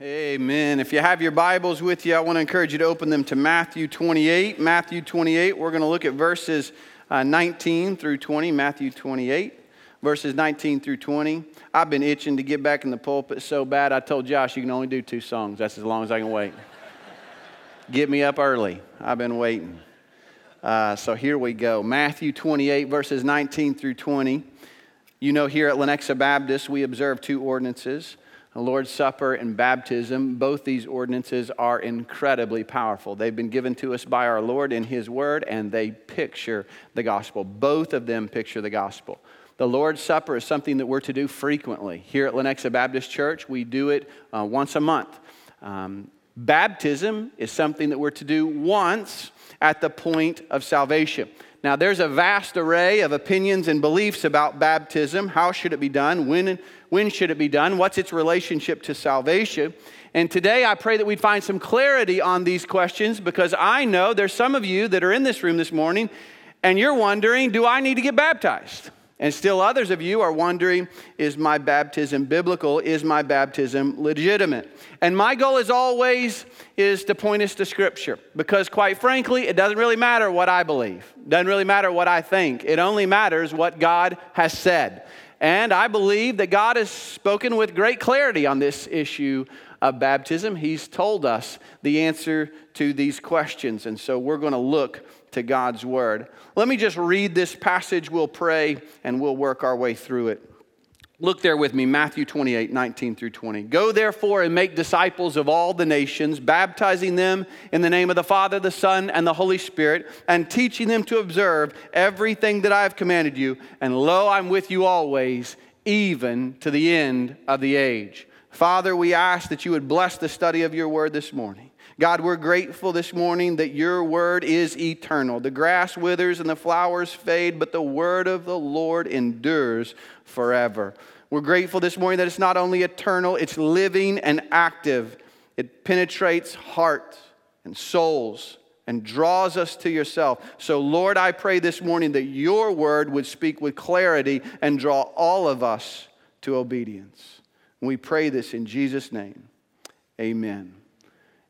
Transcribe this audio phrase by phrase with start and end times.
[0.00, 0.78] Amen.
[0.78, 3.24] If you have your Bibles with you, I want to encourage you to open them
[3.24, 4.60] to Matthew 28.
[4.60, 6.70] Matthew 28, we're going to look at verses
[7.10, 8.52] uh, 19 through 20.
[8.52, 9.58] Matthew 28,
[10.00, 11.42] verses 19 through 20.
[11.74, 14.62] I've been itching to get back in the pulpit so bad, I told Josh you
[14.62, 15.58] can only do two songs.
[15.58, 16.54] That's as long as I can wait.
[17.90, 18.80] get me up early.
[19.00, 19.80] I've been waiting.
[20.62, 24.44] Uh, so here we go Matthew 28, verses 19 through 20.
[25.18, 28.16] You know, here at Lenexa Baptist, we observe two ordinances
[28.58, 33.14] the Lord's Supper and baptism, both these ordinances are incredibly powerful.
[33.14, 37.04] They've been given to us by our Lord in His Word, and they picture the
[37.04, 37.44] gospel.
[37.44, 39.20] Both of them picture the gospel.
[39.58, 41.98] The Lord's Supper is something that we're to do frequently.
[41.98, 45.20] Here at Lenexa Baptist Church, we do it uh, once a month.
[45.62, 51.28] Um, baptism is something that we're to do once at the point of salvation.
[51.62, 55.28] Now, there's a vast array of opinions and beliefs about baptism.
[55.28, 56.28] How should it be done?
[56.28, 56.58] When,
[56.90, 57.78] when should it be done?
[57.78, 59.74] What's its relationship to salvation?
[60.14, 64.14] And today I pray that we'd find some clarity on these questions because I know
[64.14, 66.08] there's some of you that are in this room this morning
[66.62, 68.90] and you're wondering, do I need to get baptized?
[69.20, 70.86] And still others of you are wondering,
[71.18, 72.78] is my baptism biblical?
[72.78, 74.70] Is my baptism legitimate?
[75.00, 76.46] And my goal as always
[76.76, 80.62] is to point us to scripture because quite frankly, it doesn't really matter what I
[80.62, 81.12] believe.
[81.28, 82.64] Doesn't really matter what I think.
[82.64, 85.04] It only matters what God has said.
[85.40, 89.44] And I believe that God has spoken with great clarity on this issue
[89.80, 90.56] of baptism.
[90.56, 93.86] He's told us the answer to these questions.
[93.86, 96.26] And so we're going to look to God's word.
[96.56, 100.50] Let me just read this passage, we'll pray, and we'll work our way through it.
[101.20, 103.62] Look there with me, Matthew 28, 19 through 20.
[103.64, 108.14] Go therefore and make disciples of all the nations, baptizing them in the name of
[108.14, 112.72] the Father, the Son, and the Holy Spirit, and teaching them to observe everything that
[112.72, 113.56] I have commanded you.
[113.80, 118.28] And lo, I'm with you always, even to the end of the age.
[118.50, 121.67] Father, we ask that you would bless the study of your word this morning.
[122.00, 125.40] God, we're grateful this morning that your word is eternal.
[125.40, 130.94] The grass withers and the flowers fade, but the word of the Lord endures forever.
[131.28, 135.16] We're grateful this morning that it's not only eternal, it's living and active.
[135.56, 137.18] It penetrates hearts
[137.64, 140.38] and souls and draws us to yourself.
[140.56, 145.02] So, Lord, I pray this morning that your word would speak with clarity and draw
[145.02, 146.06] all of us
[146.42, 147.40] to obedience.
[147.80, 149.48] We pray this in Jesus' name.
[150.20, 150.77] Amen.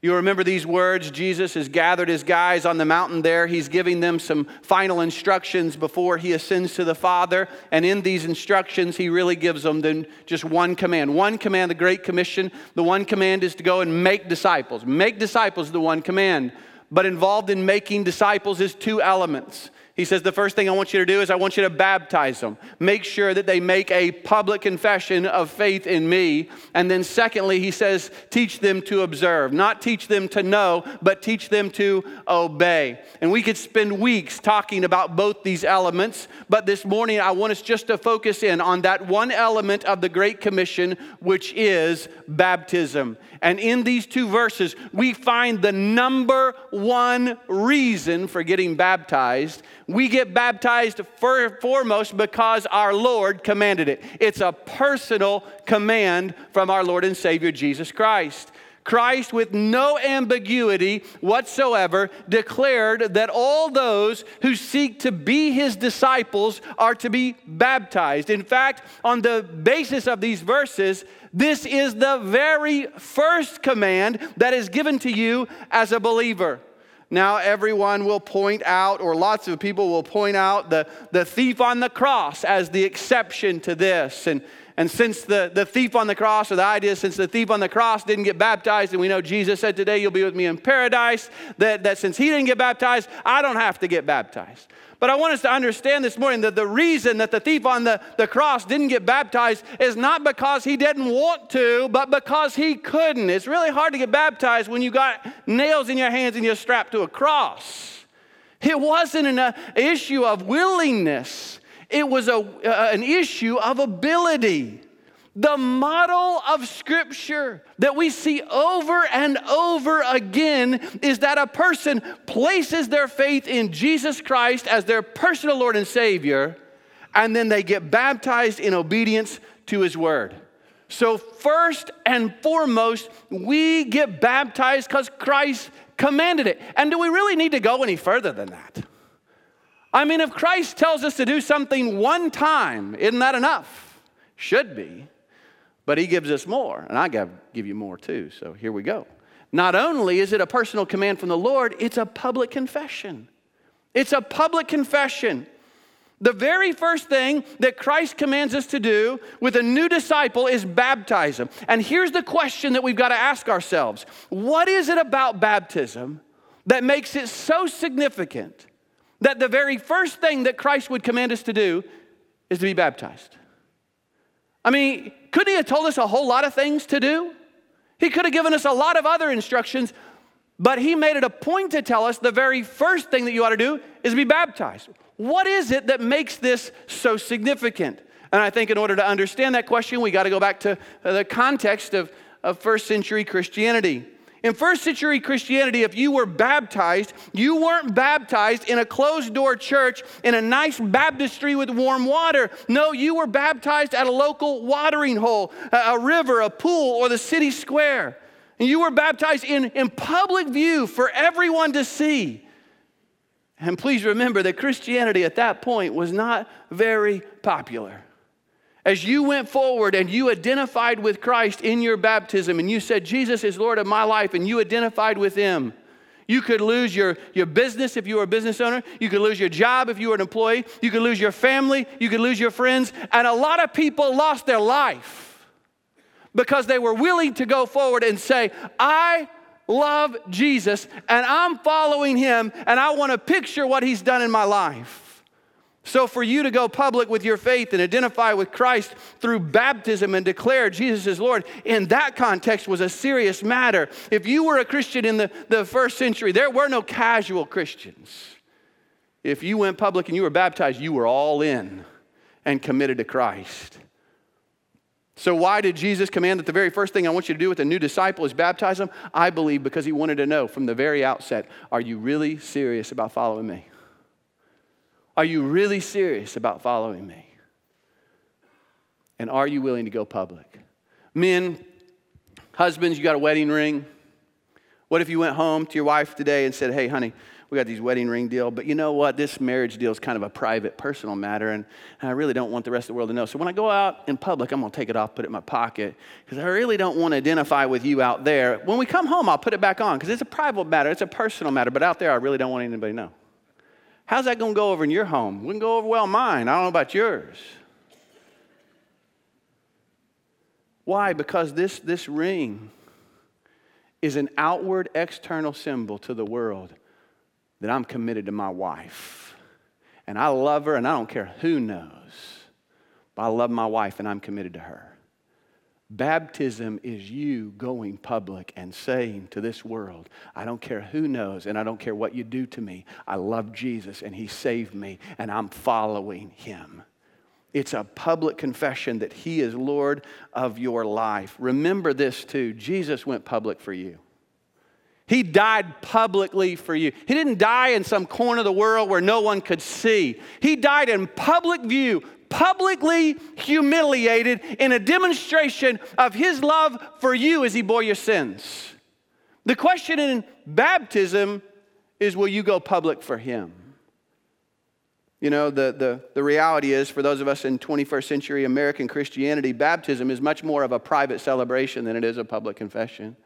[0.00, 1.10] You remember these words.
[1.10, 3.48] Jesus has gathered his guys on the mountain there.
[3.48, 7.48] He's giving them some final instructions before he ascends to the Father.
[7.72, 11.16] And in these instructions, he really gives them then just one command.
[11.16, 12.53] One command, the Great Commission.
[12.76, 14.84] The one command is to go and make disciples.
[14.84, 16.53] Make disciples, the one command.
[16.92, 20.94] But involved in making disciples is two elements he says, The first thing I want
[20.94, 22.56] you to do is I want you to baptize them.
[22.78, 26.50] Make sure that they make a public confession of faith in me.
[26.72, 29.53] And then, secondly, he says, Teach them to observe.
[29.53, 33.00] Not teach them to know, but teach them to obey.
[33.20, 37.50] And we could spend weeks talking about both these elements, but this morning I want
[37.50, 42.09] us just to focus in on that one element of the Great Commission, which is
[42.28, 43.16] baptism.
[43.43, 50.09] And in these two verses, we find the number one reason for getting baptized we
[50.09, 54.04] get baptized for, foremost because our Lord commanded it.
[54.21, 58.53] It's a personal command from our Lord and Savior Jesus Christ.
[58.88, 66.62] Christ, with no ambiguity whatsoever, declared that all those who seek to be his disciples
[66.78, 68.31] are to be baptized.
[68.31, 71.04] In fact, on the basis of these verses,
[71.34, 76.59] this is the very first command that is given to you as a believer.
[77.10, 81.60] Now, everyone will point out, or lots of people will point out, the, the thief
[81.60, 84.27] on the cross as the exception to this.
[84.27, 84.41] And,
[84.78, 87.59] and since the, the thief on the cross, or the idea since the thief on
[87.59, 90.47] the cross didn't get baptized, and we know Jesus said, Today you'll be with me
[90.47, 94.69] in paradise, that, that since he didn't get baptized, I don't have to get baptized.
[95.00, 97.83] But I want us to understand this morning that the reason that the thief on
[97.83, 102.55] the, the cross didn't get baptized is not because he didn't want to, but because
[102.55, 103.31] he couldn't.
[103.31, 106.54] It's really hard to get baptized when you got nails in your hands and you're
[106.54, 108.04] strapped to a cross.
[108.60, 111.59] It wasn't an issue of willingness,
[111.91, 114.83] it was a, uh, an issue of ability.
[115.37, 122.03] The model of Scripture that we see over and over again is that a person
[122.27, 126.59] places their faith in Jesus Christ as their personal Lord and Savior,
[127.15, 130.35] and then they get baptized in obedience to His Word.
[130.89, 136.61] So, first and foremost, we get baptized because Christ commanded it.
[136.77, 138.85] And do we really need to go any further than that?
[139.93, 144.01] I mean, if Christ tells us to do something one time, isn't that enough?
[144.37, 145.07] Should be.
[145.87, 148.31] But he gives us more, and I give you more too.
[148.31, 149.07] So here we go.
[149.51, 153.29] Not only is it a personal command from the Lord, it's a public confession.
[153.95, 155.47] It's a public confession.
[156.21, 160.65] The very first thing that Christ commands us to do with a new disciple is
[160.65, 161.41] baptize.
[161.67, 166.21] And here's the question that we've got to ask ourselves What is it about baptism
[166.67, 168.67] that makes it so significant
[169.20, 171.84] that the very first thing that Christ would command us to do
[172.50, 173.36] is to be baptized?
[174.65, 177.32] I mean, couldn't he have told us a whole lot of things to do?
[177.98, 179.92] He could have given us a lot of other instructions,
[180.59, 183.44] but he made it a point to tell us the very first thing that you
[183.44, 184.88] ought to do is be baptized.
[185.16, 188.00] What is it that makes this so significant?
[188.32, 190.78] And I think in order to understand that question, we got to go back to
[191.04, 192.12] uh, the context of,
[192.42, 194.06] of first century Christianity.
[194.43, 199.57] In first century Christianity, if you were baptized, you weren't baptized in a closed door
[199.57, 202.51] church in a nice baptistry with warm water.
[202.69, 207.19] No, you were baptized at a local watering hole, a river, a pool, or the
[207.19, 208.17] city square.
[208.61, 212.45] And you were baptized in, in public view for everyone to see.
[213.61, 218.05] And please remember that Christianity at that point was not very popular.
[218.89, 223.05] As you went forward and you identified with Christ in your baptism and you said,
[223.05, 225.75] Jesus is Lord of my life, and you identified with Him,
[226.27, 228.83] you could lose your, your business if you were a business owner.
[228.99, 230.65] You could lose your job if you were an employee.
[230.81, 231.87] You could lose your family.
[232.01, 232.95] You could lose your friends.
[233.13, 235.47] And a lot of people lost their life
[236.35, 239.29] because they were willing to go forward and say, I
[239.67, 244.31] love Jesus and I'm following him and I want to picture what he's done in
[244.31, 245.08] my life.
[245.89, 250.15] So, for you to go public with your faith and identify with Christ through baptism
[250.15, 253.89] and declare Jesus is Lord, in that context was a serious matter.
[254.11, 258.37] If you were a Christian in the, the first century, there were no casual Christians.
[259.25, 261.87] If you went public and you were baptized, you were all in
[262.45, 263.79] and committed to Christ.
[265.17, 267.49] So, why did Jesus command that the very first thing I want you to do
[267.49, 268.90] with a new disciple is baptize them?
[269.14, 272.93] I believe because he wanted to know from the very outset are you really serious
[272.93, 273.64] about following me?
[275.18, 277.26] Are you really serious about following me?
[279.18, 280.61] And are you willing to go public?
[281.12, 281.59] Men,
[282.52, 283.85] husbands, you got a wedding ring.
[284.87, 287.12] What if you went home to your wife today and said, Hey, honey,
[287.50, 289.16] we got these wedding ring deal, but you know what?
[289.16, 291.64] This marriage deal is kind of a private, personal matter, and
[292.00, 293.26] I really don't want the rest of the world to know.
[293.26, 295.32] So when I go out in public, I'm gonna take it off, put it in
[295.32, 298.59] my pocket, because I really don't want to identify with you out there.
[298.59, 301.02] When we come home, I'll put it back on, because it's a private matter, it's
[301.02, 303.11] a personal matter, but out there, I really don't want anybody to know.
[304.09, 305.45] How's that going to go over in your home?
[305.45, 306.49] Wouldn't go over well in mine.
[306.49, 307.37] I don't know about yours.
[310.85, 311.12] Why?
[311.12, 312.71] Because this, this ring
[314.00, 316.73] is an outward external symbol to the world
[317.61, 319.35] that I'm committed to my wife.
[320.07, 321.90] And I love her, and I don't care who knows.
[323.14, 324.88] But I love my wife, and I'm committed to her.
[325.90, 331.47] Baptism is you going public and saying to this world, I don't care who knows
[331.47, 332.85] and I don't care what you do to me.
[333.07, 336.83] I love Jesus and He saved me and I'm following Him.
[337.55, 341.35] It's a public confession that He is Lord of your life.
[341.38, 343.99] Remember this too Jesus went public for you.
[345.07, 346.93] He died publicly for you.
[347.07, 350.21] He didn't die in some corner of the world where no one could see.
[350.40, 357.45] He died in public view publicly humiliated in a demonstration of his love for you
[357.45, 358.75] as he bore your sins.
[359.45, 361.42] The question in baptism
[362.00, 363.52] is will you go public for him?
[365.20, 368.87] You know, the, the, the reality is, for those of us in 21st century American
[368.87, 373.16] Christianity, baptism is much more of a private celebration than it is a public confession.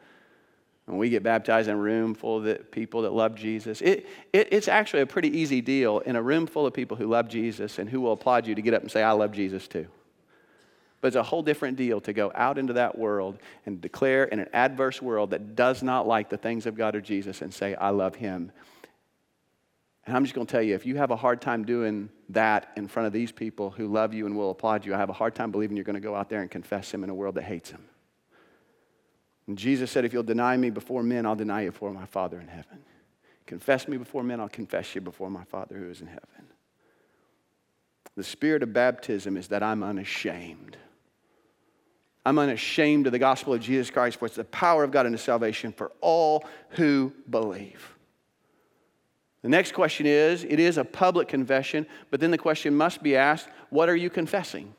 [0.85, 4.49] When we get baptized in a room full of people that love Jesus, it, it,
[4.51, 7.79] it's actually a pretty easy deal in a room full of people who love Jesus
[7.79, 9.87] and who will applaud you to get up and say, I love Jesus too.
[10.99, 14.39] But it's a whole different deal to go out into that world and declare in
[14.39, 17.75] an adverse world that does not like the things of God or Jesus and say,
[17.75, 18.51] I love him.
[20.05, 22.71] And I'm just going to tell you, if you have a hard time doing that
[22.75, 25.13] in front of these people who love you and will applaud you, I have a
[25.13, 27.35] hard time believing you're going to go out there and confess him in a world
[27.35, 27.85] that hates him.
[29.47, 32.39] And Jesus said, If you'll deny me before men, I'll deny you before my Father
[32.39, 32.79] in heaven.
[33.45, 36.47] Confess me before men, I'll confess you before my Father who is in heaven.
[38.15, 40.77] The spirit of baptism is that I'm unashamed.
[42.25, 45.17] I'm unashamed of the gospel of Jesus Christ, for it's the power of God into
[45.17, 47.93] salvation for all who believe.
[49.41, 53.17] The next question is it is a public confession, but then the question must be
[53.17, 54.73] asked what are you confessing?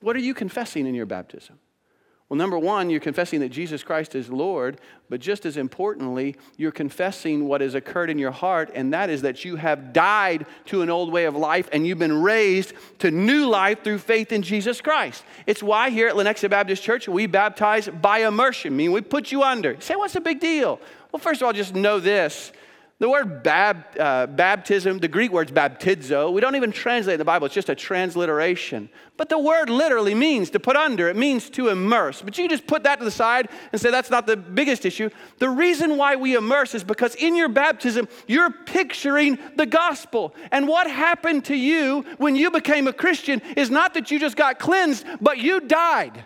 [0.00, 1.58] What are you confessing in your baptism?
[2.32, 6.72] Well, number one, you're confessing that Jesus Christ is Lord, but just as importantly, you're
[6.72, 10.80] confessing what has occurred in your heart, and that is that you have died to
[10.80, 14.40] an old way of life and you've been raised to new life through faith in
[14.40, 15.24] Jesus Christ.
[15.44, 19.30] It's why here at Lenexa Baptist Church, we baptize by immersion, I mean, we put
[19.30, 19.72] you under.
[19.72, 20.80] You say, what's the big deal?
[21.12, 22.50] Well, first of all, just know this
[23.02, 26.32] the word bab, uh, baptism, the Greek word's baptizo.
[26.32, 28.88] We don't even translate in the Bible, it's just a transliteration.
[29.16, 32.22] But the word literally means to put under, it means to immerse.
[32.22, 35.10] But you just put that to the side and say that's not the biggest issue.
[35.38, 40.32] The reason why we immerse is because in your baptism, you're picturing the gospel.
[40.52, 44.36] And what happened to you when you became a Christian is not that you just
[44.36, 46.24] got cleansed, but you died.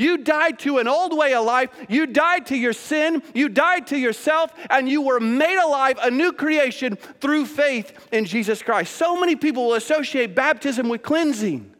[0.00, 1.68] You died to an old way of life.
[1.90, 3.22] You died to your sin.
[3.34, 8.24] You died to yourself, and you were made alive, a new creation through faith in
[8.24, 8.96] Jesus Christ.
[8.96, 11.74] So many people will associate baptism with cleansing.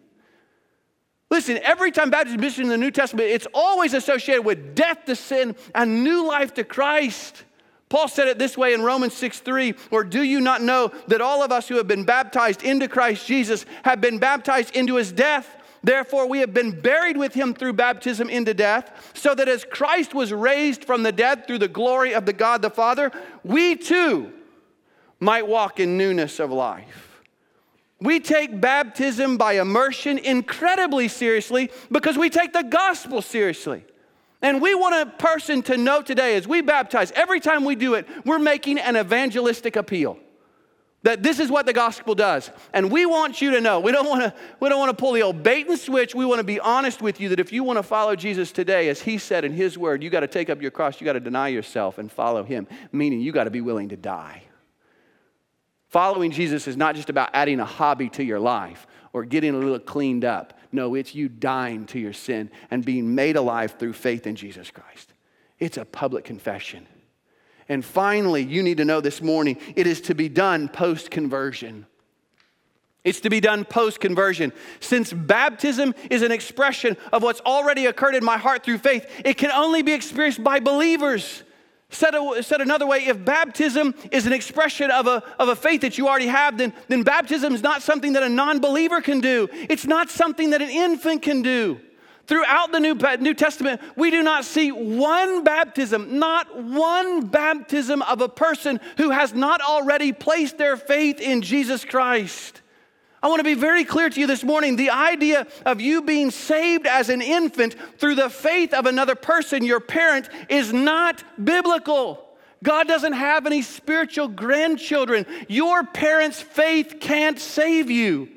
[1.31, 5.07] Listen, every time baptism is mentioned in the New Testament, it's always associated with death
[5.07, 7.45] to sin and new life to Christ.
[7.89, 11.23] Paul said it this way in Romans 6 3, or do you not know that
[11.23, 15.11] all of us who have been baptized into Christ Jesus have been baptized into his
[15.11, 15.57] death?
[15.83, 20.15] Therefore, we have been buried with him through baptism into death, so that as Christ
[20.15, 23.11] was raised from the dead through the glory of the God the Father,
[23.45, 24.33] we too
[25.19, 27.23] might walk in newness of life.
[28.01, 33.85] We take baptism by immersion incredibly seriously because we take the gospel seriously.
[34.43, 37.95] And we want a person to know today as we baptize, every time we do
[37.95, 40.19] it, we're making an evangelistic appeal.
[41.03, 42.51] That this is what the gospel does.
[42.75, 43.81] And we want you to know.
[43.81, 46.15] We don't want to we don't want to pull the old bait and switch.
[46.15, 48.91] We want to be honest with you that if you want to follow Jesus today,
[48.91, 51.15] as he said in his word, you got to take up your cross, you got
[51.15, 54.43] to deny yourself and follow him, meaning you got to be willing to die.
[55.89, 59.59] Following Jesus is not just about adding a hobby to your life or getting a
[59.59, 60.59] little cleaned up.
[60.71, 64.71] No, it's you dying to your sin and being made alive through faith in Jesus
[64.71, 65.13] Christ.
[65.59, 66.87] It's a public confession.
[67.71, 71.87] And finally, you need to know this morning it is to be done post conversion.
[73.05, 74.53] It's to be done post conversion.
[74.81, 79.35] Since baptism is an expression of what's already occurred in my heart through faith, it
[79.39, 81.45] can only be experienced by believers.
[81.91, 85.97] Said, said another way, if baptism is an expression of a, of a faith that
[85.97, 89.49] you already have, then, then baptism is not something that a non believer can do.
[89.53, 91.81] It's not something that an infant can do.
[92.31, 98.21] Throughout the New, New Testament, we do not see one baptism, not one baptism of
[98.21, 102.63] a person who has not already placed their faith in Jesus Christ.
[103.21, 106.31] I want to be very clear to you this morning the idea of you being
[106.31, 112.29] saved as an infant through the faith of another person, your parent, is not biblical.
[112.63, 115.27] God doesn't have any spiritual grandchildren.
[115.49, 118.29] Your parents' faith can't save you.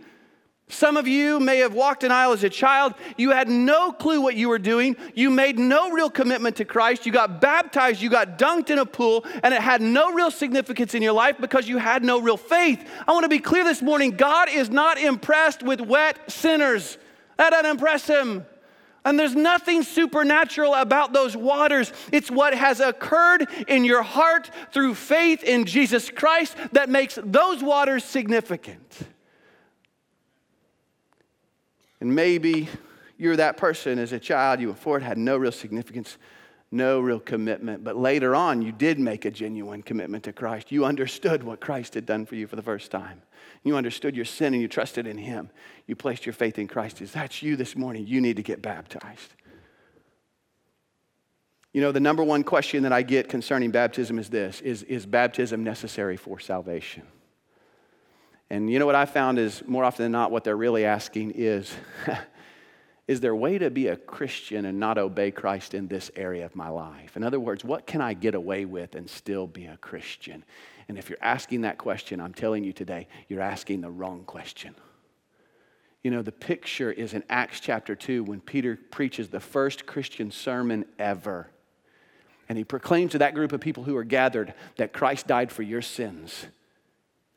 [0.69, 2.95] Some of you may have walked an aisle as a child.
[3.15, 4.95] You had no clue what you were doing.
[5.13, 7.05] You made no real commitment to Christ.
[7.05, 8.01] You got baptized.
[8.01, 11.37] You got dunked in a pool, and it had no real significance in your life
[11.39, 12.83] because you had no real faith.
[13.07, 16.97] I want to be clear this morning God is not impressed with wet sinners.
[17.37, 18.45] That doesn't impress him.
[19.05, 21.91] And there's nothing supernatural about those waters.
[22.11, 27.61] It's what has occurred in your heart through faith in Jesus Christ that makes those
[27.61, 29.07] waters significant.
[32.03, 32.67] And maybe
[33.17, 36.17] you're that person as a child, you before it had no real significance,
[36.69, 37.81] no real commitment.
[37.81, 40.69] But later on, you did make a genuine commitment to Christ.
[40.69, 43.21] You understood what Christ had done for you for the first time.
[43.63, 45.49] You understood your sin and you trusted in Him.
[45.87, 47.01] You placed your faith in Christ.
[47.01, 48.05] Is that you this morning?
[48.05, 49.33] You need to get baptized.
[51.71, 55.05] You know, the number one question that I get concerning baptism is this is, is
[55.05, 57.03] baptism necessary for salvation?
[58.53, 61.31] And you know what I found is more often than not, what they're really asking
[61.31, 61.73] is
[63.07, 66.45] Is there a way to be a Christian and not obey Christ in this area
[66.45, 67.17] of my life?
[67.17, 70.45] In other words, what can I get away with and still be a Christian?
[70.87, 74.75] And if you're asking that question, I'm telling you today, you're asking the wrong question.
[76.03, 80.29] You know, the picture is in Acts chapter 2 when Peter preaches the first Christian
[80.29, 81.49] sermon ever.
[82.47, 85.63] And he proclaims to that group of people who are gathered that Christ died for
[85.63, 86.45] your sins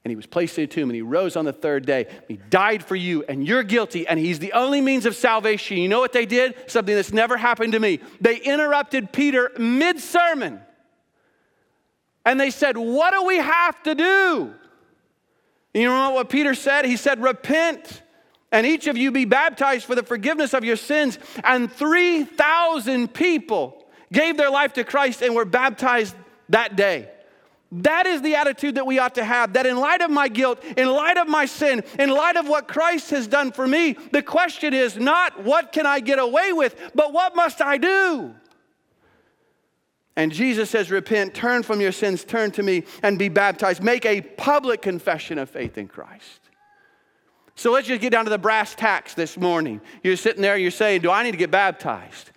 [0.07, 2.07] and he was placed in a tomb and he rose on the third day.
[2.29, 5.79] He died for you and you're guilty and he's the only means of salvation.
[5.79, 6.55] You know what they did?
[6.71, 7.99] Something that's never happened to me.
[8.21, 10.61] They interrupted Peter mid sermon
[12.25, 14.55] and they said, What do we have to do?
[15.75, 16.85] And you know what Peter said?
[16.85, 18.03] He said, Repent
[18.53, 21.19] and each of you be baptized for the forgiveness of your sins.
[21.43, 26.15] And 3,000 people gave their life to Christ and were baptized
[26.51, 27.11] that day.
[27.73, 29.55] That is the attitude that we ought to have.
[29.55, 32.69] That in light of my guilt, in light of my sin, in light of what
[32.69, 36.93] Christ has done for me, the question is not what can I get away with,
[36.95, 38.35] but what must I do?
[40.15, 43.83] And Jesus says, Repent, turn from your sins, turn to me, and be baptized.
[43.83, 46.41] Make a public confession of faith in Christ.
[47.57, 49.81] So let's just get down to the brass tacks this morning.
[50.03, 52.31] You're sitting there, you're saying, Do I need to get baptized?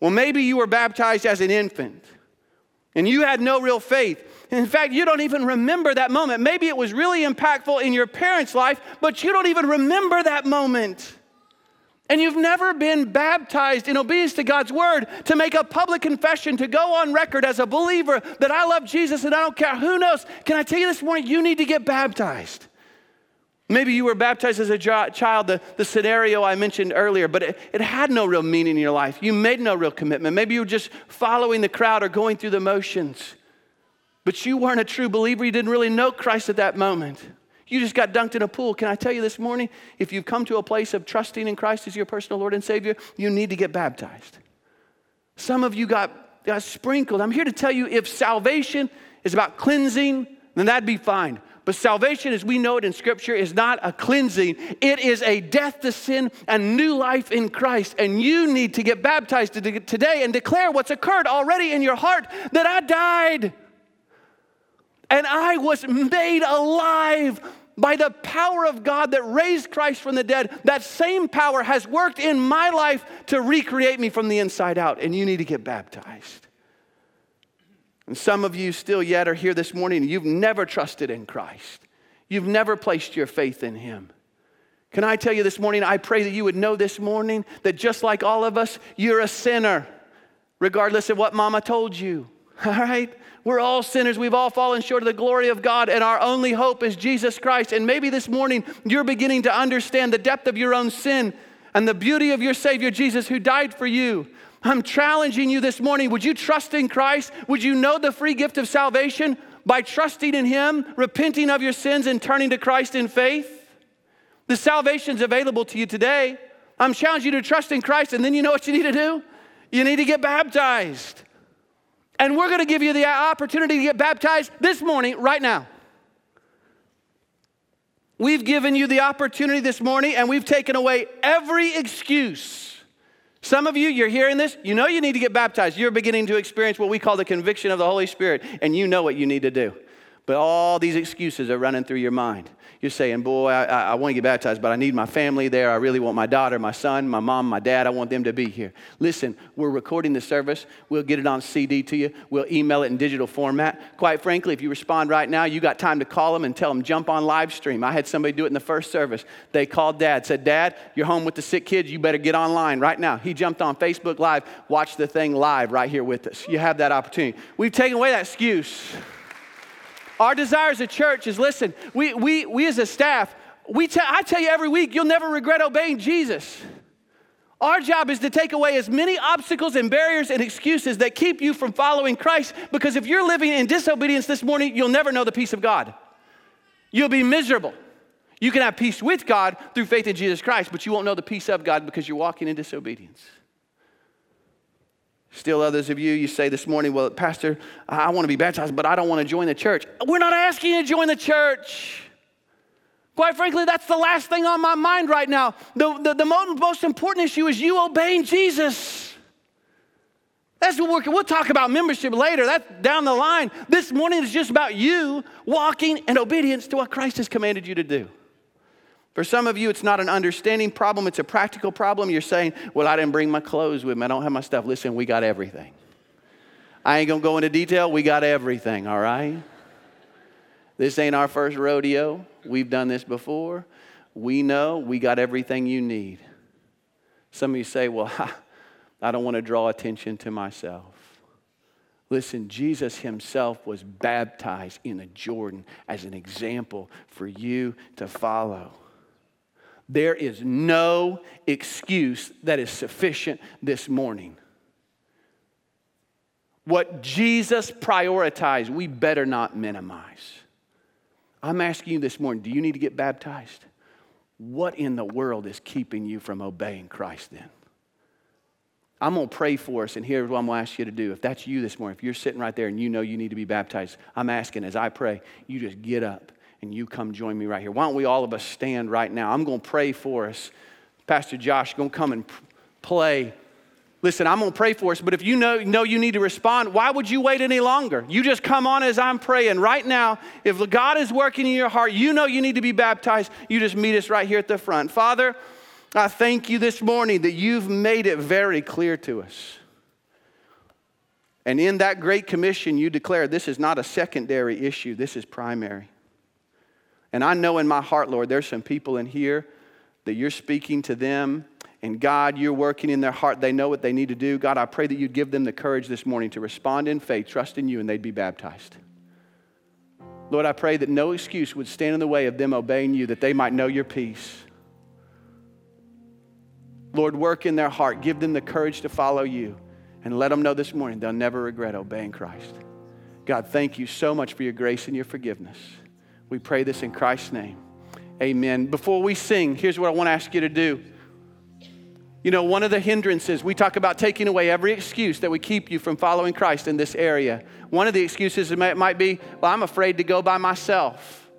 [0.00, 2.04] Well, maybe you were baptized as an infant
[2.96, 4.20] and you had no real faith.
[4.50, 6.42] In fact, you don't even remember that moment.
[6.42, 10.46] Maybe it was really impactful in your parents' life, but you don't even remember that
[10.46, 11.16] moment.
[12.08, 16.56] And you've never been baptized in obedience to God's word to make a public confession,
[16.56, 19.76] to go on record as a believer that I love Jesus and I don't care
[19.76, 20.24] who knows.
[20.44, 22.66] Can I tell you this morning, you need to get baptized.
[23.68, 27.58] Maybe you were baptized as a child, the, the scenario I mentioned earlier, but it,
[27.72, 29.18] it had no real meaning in your life.
[29.20, 30.34] You made no real commitment.
[30.36, 33.34] Maybe you were just following the crowd or going through the motions.
[34.24, 35.44] But you weren't a true believer.
[35.44, 37.24] You didn't really know Christ at that moment.
[37.66, 38.74] You just got dunked in a pool.
[38.74, 39.68] Can I tell you this morning?
[39.98, 42.62] If you've come to a place of trusting in Christ as your personal Lord and
[42.62, 44.38] Savior, you need to get baptized.
[45.34, 47.20] Some of you got, got sprinkled.
[47.20, 48.88] I'm here to tell you if salvation
[49.24, 51.40] is about cleansing, then that'd be fine.
[51.66, 55.42] But salvation, as we know it in Scripture, is not a cleansing, it is a
[55.42, 57.96] death to sin and new life in Christ.
[57.98, 62.28] And you need to get baptized today and declare what's occurred already in your heart
[62.52, 63.52] that I died
[65.10, 67.40] and I was made alive
[67.78, 70.58] by the power of God that raised Christ from the dead.
[70.64, 75.00] That same power has worked in my life to recreate me from the inside out,
[75.00, 76.45] and you need to get baptized.
[78.06, 81.26] And some of you still yet are here this morning and you've never trusted in
[81.26, 81.80] Christ.
[82.28, 84.10] You've never placed your faith in Him.
[84.92, 87.74] Can I tell you this morning, I pray that you would know this morning that
[87.74, 89.86] just like all of us, you're a sinner,
[90.58, 92.28] regardless of what mama told you.
[92.64, 93.12] All right?
[93.44, 94.18] We're all sinners.
[94.18, 97.38] We've all fallen short of the glory of God, and our only hope is Jesus
[97.38, 97.70] Christ.
[97.70, 101.32] And maybe this morning you're beginning to understand the depth of your own sin
[101.72, 104.26] and the beauty of your Savior Jesus who died for you
[104.66, 106.10] I'm challenging you this morning.
[106.10, 107.32] Would you trust in Christ?
[107.46, 111.72] Would you know the free gift of salvation by trusting in Him, repenting of your
[111.72, 113.48] sins, and turning to Christ in faith?
[114.48, 116.38] The salvation's available to you today.
[116.78, 118.92] I'm challenging you to trust in Christ, and then you know what you need to
[118.92, 119.22] do?
[119.70, 121.22] You need to get baptized.
[122.18, 125.68] And we're going to give you the opportunity to get baptized this morning, right now.
[128.18, 132.75] We've given you the opportunity this morning, and we've taken away every excuse
[133.46, 135.78] some of you, you're hearing this, you know you need to get baptized.
[135.78, 138.88] You're beginning to experience what we call the conviction of the Holy Spirit, and you
[138.88, 139.72] know what you need to do.
[140.26, 142.50] But all these excuses are running through your mind.
[142.80, 145.70] You're saying, Boy, I, I, want to get baptized, but I need my family there.
[145.70, 147.86] I really want my daughter, my son, my mom, my dad.
[147.86, 148.72] I want them to be here.
[148.98, 150.66] Listen, we're recording the service.
[150.88, 152.12] We'll get it on CD to you.
[152.28, 153.96] We'll email it in digital format.
[153.96, 156.68] Quite frankly, if you respond right now, you got time to call them and tell
[156.68, 157.82] them, jump on live stream.
[157.82, 159.24] I had somebody do it in the first service.
[159.52, 161.90] They called dad, said, Dad, you're home with the sick kids.
[161.90, 163.16] You better get online right now.
[163.16, 166.46] He jumped on Facebook Live, watched the thing live right here with us.
[166.48, 167.38] You have that opportunity.
[167.56, 168.92] We've taken away that excuse.
[170.18, 173.34] Our desire as a church is listen, we, we, we as a staff,
[173.68, 176.60] we te- I tell you every week, you'll never regret obeying Jesus.
[177.60, 181.40] Our job is to take away as many obstacles and barriers and excuses that keep
[181.40, 185.24] you from following Christ because if you're living in disobedience this morning, you'll never know
[185.24, 185.94] the peace of God.
[186.90, 187.72] You'll be miserable.
[188.40, 191.14] You can have peace with God through faith in Jesus Christ, but you won't know
[191.14, 193.24] the peace of God because you're walking in disobedience.
[195.36, 198.74] Still, others of you, you say this morning, Well, Pastor, I want to be baptized,
[198.74, 199.84] but I don't want to join the church.
[200.06, 202.04] We're not asking you to join the church.
[203.14, 205.54] Quite frankly, that's the last thing on my mind right now.
[205.74, 209.12] The, the, the most important issue is you obeying Jesus.
[210.58, 212.46] That's what we're, we'll talk about membership later.
[212.46, 213.50] That's down the line.
[213.68, 217.74] This morning is just about you walking in obedience to what Christ has commanded you
[217.74, 218.08] to do.
[219.16, 222.10] For some of you, it's not an understanding problem, it's a practical problem.
[222.10, 224.66] You're saying, Well, I didn't bring my clothes with me, I don't have my stuff.
[224.66, 225.72] Listen, we got everything.
[226.84, 229.42] I ain't gonna go into detail, we got everything, all right?
[230.76, 232.26] This ain't our first rodeo.
[232.44, 233.64] We've done this before.
[234.12, 236.18] We know we got everything you need.
[237.30, 238.12] Some of you say, Well,
[239.00, 240.92] I don't want to draw attention to myself.
[242.10, 248.72] Listen, Jesus himself was baptized in the Jordan as an example for you to follow.
[249.88, 254.36] There is no excuse that is sufficient this morning.
[256.64, 260.32] What Jesus prioritized, we better not minimize.
[261.42, 263.64] I'm asking you this morning do you need to get baptized?
[264.38, 267.48] What in the world is keeping you from obeying Christ then?
[269.00, 270.90] I'm going to pray for us, and here's what I'm going to ask you to
[270.90, 271.12] do.
[271.12, 273.28] If that's you this morning, if you're sitting right there and you know you need
[273.28, 276.32] to be baptized, I'm asking as I pray, you just get up
[276.66, 277.70] and you come join me right here.
[277.70, 279.30] Why don't we all of us stand right now?
[279.30, 280.50] I'm going to pray for us.
[281.06, 282.24] Pastor Josh going to come and
[282.82, 283.32] play.
[284.02, 286.20] Listen, I'm going to pray for us, but if you know, know you need to
[286.20, 288.04] respond, why would you wait any longer?
[288.08, 289.60] You just come on as I'm praying.
[289.60, 292.72] Right now, if God is working in your heart, you know you need to be
[292.72, 294.90] baptized, you just meet us right here at the front.
[294.90, 295.34] Father,
[295.94, 299.58] I thank you this morning that you've made it very clear to us.
[301.44, 305.24] And in that great commission, you declare this is not a secondary issue, this is
[305.24, 305.88] primary.
[307.16, 309.46] And I know in my heart, Lord, there's some people in here
[310.04, 311.46] that you're speaking to them,
[311.80, 313.40] and God, you're working in their heart.
[313.40, 314.36] They know what they need to do.
[314.36, 317.26] God, I pray that you'd give them the courage this morning to respond in faith,
[317.26, 318.76] trust in you, and they'd be baptized.
[320.30, 323.06] Lord, I pray that no excuse would stand in the way of them obeying you,
[323.06, 324.36] that they might know your peace.
[326.92, 328.02] Lord, work in their heart.
[328.02, 329.56] Give them the courage to follow you.
[330.04, 332.52] And let them know this morning they'll never regret obeying Christ.
[333.24, 335.56] God, thank you so much for your grace and your forgiveness.
[336.28, 337.58] We pray this in Christ's name.
[338.22, 338.66] Amen.
[338.66, 340.82] Before we sing, here's what I want to ask you to do.
[342.24, 345.42] You know, one of the hindrances, we talk about taking away every excuse that would
[345.42, 347.44] keep you from following Christ in this area.
[347.70, 351.30] One of the excuses might be, well, I'm afraid to go by myself.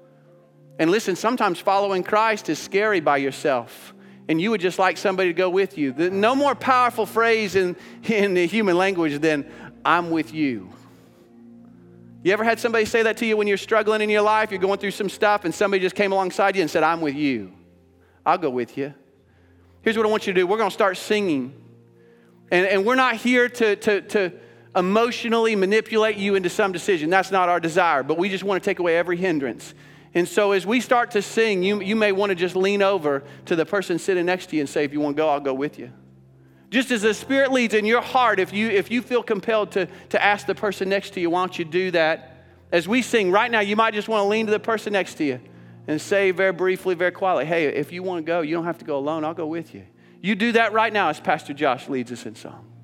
[0.80, 3.94] And listen, sometimes following Christ is scary by yourself
[4.30, 5.94] and you would just like somebody to go with you.
[5.94, 9.50] No more powerful phrase in, in the human language than,
[9.86, 10.70] I'm with you.
[12.24, 14.60] You ever had somebody say that to you when you're struggling in your life, you're
[14.60, 17.54] going through some stuff, and somebody just came alongside you and said, I'm with you?
[18.26, 18.94] I'll go with you.
[19.82, 21.54] Here's what I want you to do we're going to start singing.
[22.52, 24.34] And, and we're not here to, to, to
[24.76, 27.10] emotionally manipulate you into some decision.
[27.10, 29.74] That's not our desire, but we just want to take away every hindrance.
[30.14, 33.24] And so as we start to sing, you, you may want to just lean over
[33.46, 35.40] to the person sitting next to you and say, if you want to go, I'll
[35.40, 35.92] go with you.
[36.70, 39.88] Just as the Spirit leads in your heart, if you, if you feel compelled to,
[40.10, 42.46] to ask the person next to you, why don't you do that?
[42.72, 45.16] As we sing right now, you might just want to lean to the person next
[45.16, 45.40] to you
[45.88, 48.80] and say very briefly, very quietly, hey, if you want to go, you don't have
[48.80, 49.24] to go alone.
[49.24, 49.84] I'll go with you.
[50.22, 52.67] You do that right now as Pastor Josh leads us in song.